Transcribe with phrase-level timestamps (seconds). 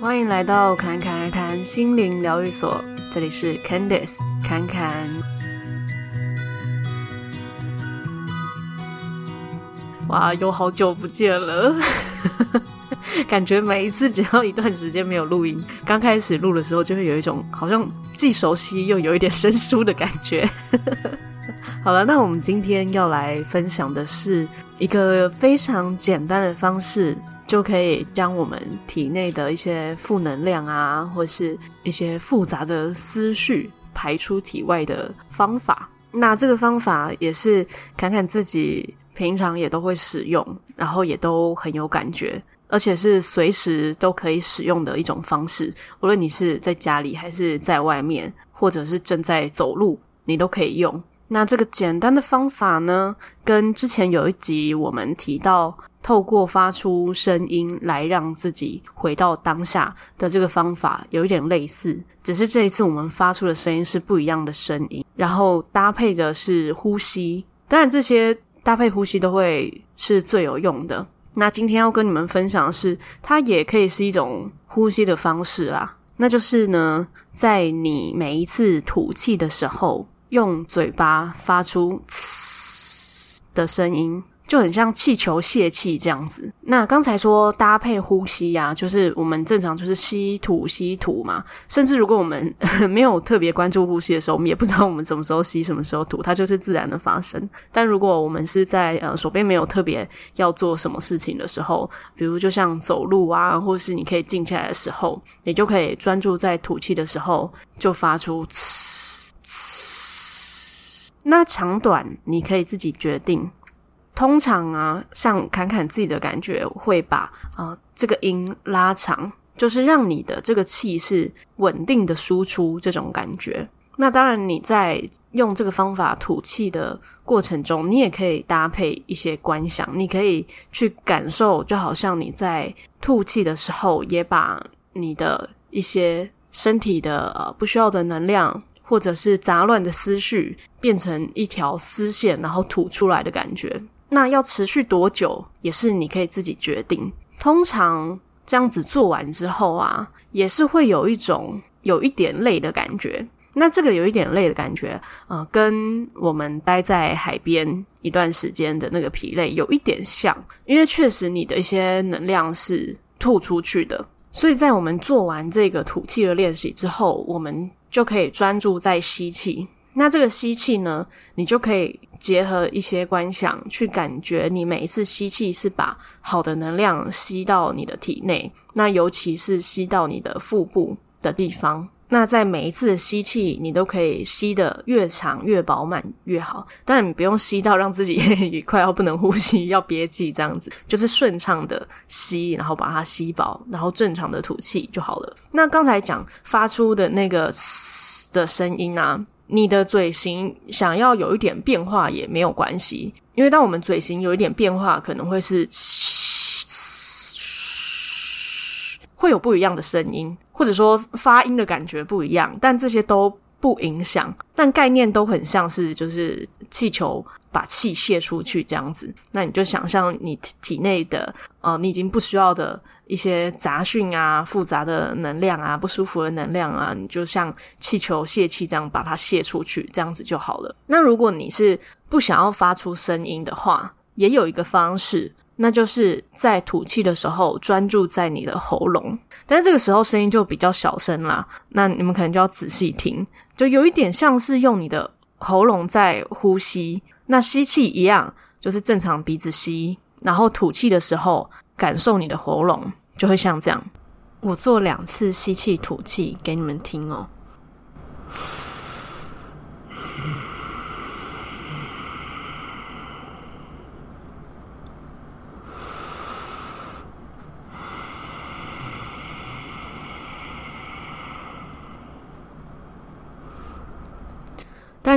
[0.00, 2.80] 欢迎来到侃侃而谈心灵疗愈所，
[3.10, 4.14] 这里是 Candice
[4.44, 5.08] 侃侃。
[10.06, 11.74] 哇，有好久不见了，
[13.28, 17.84] 感觉每一次只要一段时间没有录音，刚开始录的时候就会有一种好像
[18.16, 20.48] 既熟悉又有一点生疏的感觉。
[21.82, 24.46] 好了，那我们今天要来分享的是
[24.78, 27.18] 一个非常简单的方式。
[27.48, 35.88] 就可以将我们体内的一些负能量啊，或是一些复杂的思绪排出体外的方法。
[36.12, 37.66] 那这个方法也是
[37.96, 45.74] 侃侃自己平常也都会使用，然后也都很有感觉，而且是随时都可以使用的一种方式。
[46.00, 51.02] 无论你是在家里，还是在外面，或者是正在走路，你都可以用。
[51.28, 53.14] 那这个简单的方法呢，
[53.44, 67.44] 跟之前有一集我们提到透过发出声音来让自己回到当下的这个方法有一点类似，只是这一次我们发出的声音是不一样的声音，然后搭配的是呼吸。
[67.68, 71.06] 当然，这些搭配呼吸都会是最有用的。
[71.34, 75.94] 那今天要跟你们分享的是，它也可以是一种呼吸的方式啦。
[76.16, 82.00] 那就是呢，在你每一次吐气的时候，用嘴巴发出“”
[83.54, 86.52] 的声音，就很像气球泄气这样子。
[86.60, 91.44] 那刚才说搭配呼吸呀、啊，就是我们正常就是吸吐吸吐嘛。
[91.68, 92.54] 甚至如果我们
[92.88, 97.48] 没有特别关注呼吸的时候，我们也不知道我们什么时候吸，什么时候吐，它就是自然的发生。
[97.72, 109.06] 但如果我们是在呃手边没有特别要做什么事情的时候，比如就像走路啊，或是你可以静下来的时候，你就可以专注在吐气的时候，就发出“呲”。
[111.30, 113.50] 那长短你可以自己决定。
[114.14, 123.68] 通常啊，像侃侃自己的感觉，会把啊、这个音拉长，就是让你的这个气是稳定的输出这种感觉。
[123.96, 125.00] 那当然，你在
[125.32, 134.60] 用这个方法吐气的过程中，你也可以搭配一些观想，你可以去感受，就好像你在吐气的时候，也把
[134.94, 138.62] 你的一些身体的呃不需要的能量。
[138.88, 143.80] 或者是杂乱的思绪变成一条丝线，然后吐出来的感觉。
[144.08, 147.12] 那要持续多久，也是你可以自己决定。
[147.38, 153.24] 通常这样子做完之后啊，也是会有一种有一点累的感觉。
[153.52, 160.34] 那这个有一点累的感觉，呃，跟我们待在海边一段时间的那个疲累有一点像，
[160.64, 164.06] 因为确实你的一些能量是吐出去的。
[164.30, 169.66] 所以在我们做完这个吐气的练习之后，我们就可以专注在吸气。
[169.94, 181.88] 那这个吸气呢，你就可以结合一些观想，去感觉你每一次吸气是把好的能量吸到你的体内，那尤其是吸到你的腹部的地方。
[182.10, 186.66] 那在每一次的吸气，你都可以吸得越长越饱满越好。
[186.84, 195.36] 当然，你不用吸到让自己快要不能呼吸，要憋气这样子，就是顺畅的吸，然后把它吸饱，然后正常的吐气就好了。
[195.52, 197.52] 那刚才讲发出的那个
[198.32, 205.68] 的声音啊，你的嘴型想要有一点变化也没有关系，因为当我们嘴型有一点变化，可能会是。
[209.18, 219.12] 会有不一样的声音，或者说发音的感觉不一样，但这些都不影响，但概念都很像是就是气球把气泄出去这样子。
[219.32, 230.72] 那你就想象你体体内的呃，你已经不需要的一些杂讯啊、复杂的能量啊、不舒服的能量啊，你就像气球泄气这样把它泄出去，这样子就好了。
[230.86, 231.76] 那如果你是
[232.08, 235.34] 不想要发出声音的话，也有一个方式。
[235.60, 241.44] 那就是在吐气的时候专注在你的喉咙，但是这个时候声音就比较小声啦。
[241.70, 243.26] 那你们可能就要仔细听，
[243.56, 247.02] 就有一点像是用你的喉咙在呼吸。
[247.26, 253.84] 那吸气一样，就是正常鼻子吸，然后吐气的时候感受你的喉咙，就会像这样。
[254.40, 257.26] 我做两次吸气吐气给你们听哦。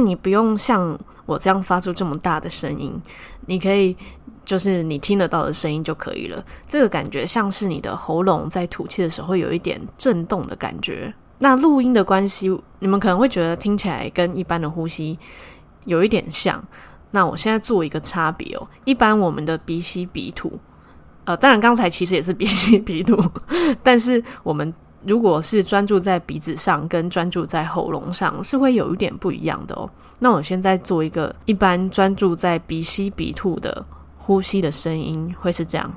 [0.06, 2.94] 你不用像我这样发出这么大的声音，
[3.45, 3.95] 你可以
[4.44, 6.44] 就是你听得到的声音就可以了。
[6.68, 11.13] 这个感觉像是你的喉咙在吐气的时候会有一点震动的感觉。
[11.39, 15.18] 那录音的关系，你们可能会觉得听起来跟一般的呼吸
[15.86, 16.63] 有一点像。
[17.12, 18.68] 那我现在做一个差别哦。
[18.86, 20.59] 一般我们的鼻吸鼻吐，
[21.25, 23.19] 呃，当然刚才其实也是鼻吸鼻吐，
[23.81, 29.89] 但是我们如果是专注在鼻子上，跟专注在喉咙上，是会有一点不一样的哦。
[30.19, 33.83] 那我现在做一个一般专注在鼻吸鼻吐的
[34.18, 35.92] 呼吸的声音，会是这样。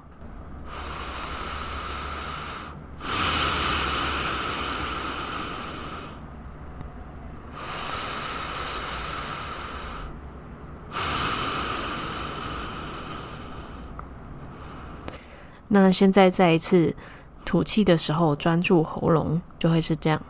[15.68, 16.94] 那现在再一次
[17.44, 20.20] 吐气的时候，专注喉咙，就会是这样。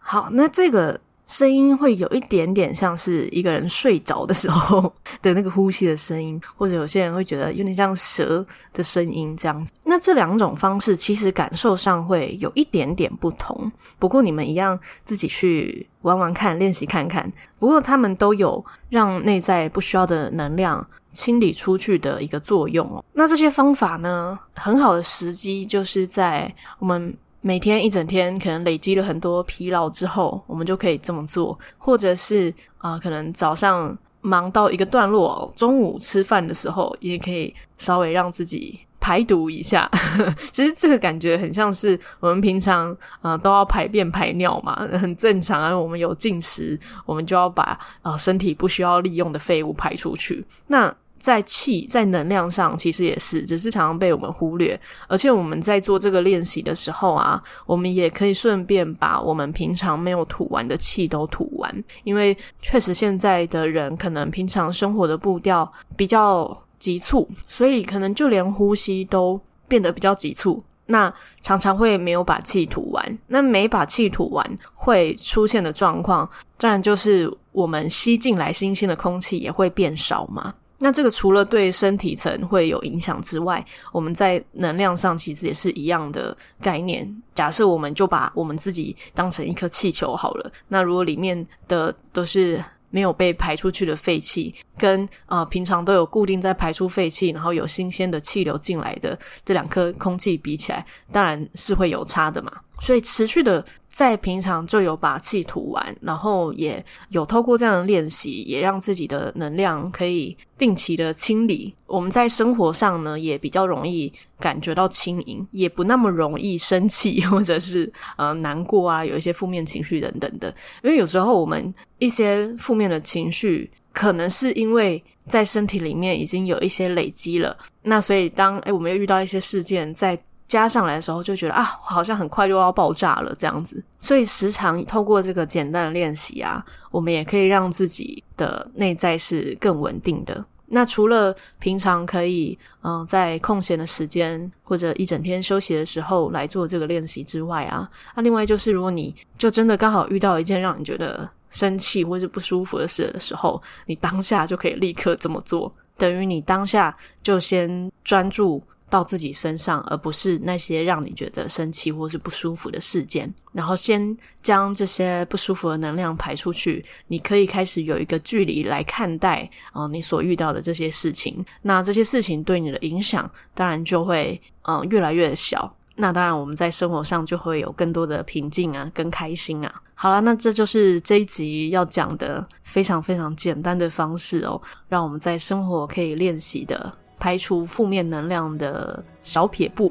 [0.00, 1.03] 好，那这个。
[1.26, 4.92] 声音会有一点点像是一个人睡着的时候
[5.22, 9.72] 的那个呼吸的声音，或者有些人会觉得有点像蛇的声音这样子。
[9.84, 17.32] 那这两种方式其实感受上会有一点点不同，不过你们一样自己去玩玩看，练习看看。
[17.58, 23.02] 不过他们都有让内在不需要的能量清理出去的一个作用哦。
[23.14, 27.16] 那这些方法呢，很好的时机就是在我们。
[27.46, 39.90] 每天一整天，可能累积了很多疲劳之后，我们就可以这么做，或者是啊、可能早上忙到一个段落，中午吃饭的时候，也可以稍微让自己排毒一下。
[40.52, 45.78] 其实这个感觉很像是我们平常啊、都要排便排尿嘛，很正常啊。
[45.78, 50.42] 我们有进食，我们就要把啊、身体不需要利用的废物排出去。
[50.68, 50.90] 那
[51.24, 54.78] 在气在能量上，其实也是，只是常常被我们忽略。
[55.08, 61.84] 而且我们在做这个练习的时候啊，我们也可以顺便把我们平常没有吐完的气都吐完。
[62.02, 70.62] 因为确实现在的人可能平常生活的步调比较急促，所以可能就连呼吸都变得比较急促。
[70.84, 71.10] 那
[71.40, 73.18] 常常会没有把气吐完。
[73.28, 74.44] 那没把气吐完
[74.74, 76.28] 会出现的状况，
[76.58, 80.52] 当然就是我们吸进来新鲜的空气也会变少嘛。
[80.84, 87.10] 那这个除了对身体层会有影响之外，我们在能量上其实也是一样的概念。
[87.34, 91.34] 假设我们就把我们自己当成一颗气球好了，那如果里面
[91.66, 102.52] 的都是没有被排出去的废气，跟呃平常都有固定在排出废气，然后有新鲜的气流进来的这两颗空气比起来，当然是会有差的嘛。
[102.80, 103.64] 所以持续的。
[103.94, 111.72] 在平常就有把气吐完，然后也有透过这样的练习，也让自己的能量可以定期的清理。
[111.86, 120.52] 我们在生活上呢，也比较容易感觉到轻盈，也不那么容易生气或者是呃难过啊，有一些负面情绪等等的。
[120.82, 130.20] 因为有时候我们一些负面的情绪，可能是因为在身体里面已经有一些累积了，那所以当诶我们又遇到一些事件在。
[130.54, 133.82] 加上来的时候，就觉得啊，好像很快就要爆炸了这样子。
[133.98, 140.44] 所以时常透过这个简单的练习啊，我们也可以让自己的内在是更稳定的。
[140.66, 158.62] 那除了平常可以嗯、在空闲的时间或者一整天休息的时候来做这个练习之外啊，那另外就是如果你就真的刚好遇到一件让你觉得生气或是不舒服的事的时候，你当下就可以立刻这么做，等于你当下就先专注。
[158.94, 163.28] 到自己身上，而不是那些让你觉得生气或是不舒服的事件。
[163.52, 166.84] 然后先将这些不舒服的能量排出去。
[167.08, 171.44] 你可以开始有一个距离来看待啊、呃，你所遇到的这些事情。
[171.60, 175.74] 那这些事情对你的影响，当然就会嗯、越来越小。
[175.96, 179.74] 那当然，我们在生活上就会有更多的平静啊，跟开心啊。
[179.96, 186.92] 好了，那这就是这一集要讲的非常非常简单的方式哦，让我们在生活可以练习的。
[187.24, 189.90] 排出负面能量的小撇步，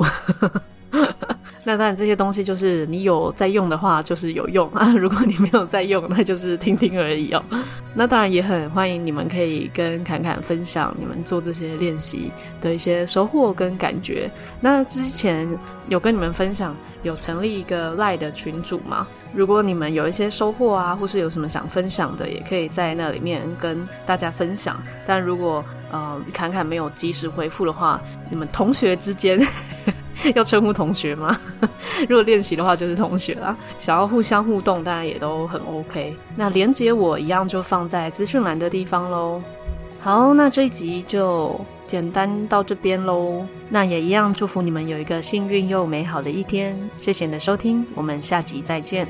[1.66, 7.44] 那当然这些东西就是你有在用的话，就是有用啊； 如果你没有在用，那就是听听而已哦。
[7.94, 14.30] 那当然也很欢迎你们可以跟侃侃分享你们做这些练习的一些收获跟感觉。
[14.60, 15.48] 那之前
[15.88, 19.08] 有跟你们分享有成立一个 LINE 的群组吗？
[19.34, 24.80] 如果你们有一些收获啊，或是有什么想分享的，也可以在那里面跟大家分享。
[25.06, 29.40] 但如果呃侃侃没有及时回复的话，你们同学之间
[30.36, 31.40] 要称呼同学吗？
[32.08, 33.56] 如果练习的话，就是同学啦。
[33.78, 36.16] 想要互相互动，当然也都很 OK。
[36.36, 39.42] 那连结我一样就放在资讯栏的地方喽。
[40.02, 43.46] 好，那这一集就简单到这边喽。
[43.70, 46.78] 那也一样祝福你们有一个幸运又美好的一天。
[46.98, 49.08] 谢谢你的收听，我们下集再见。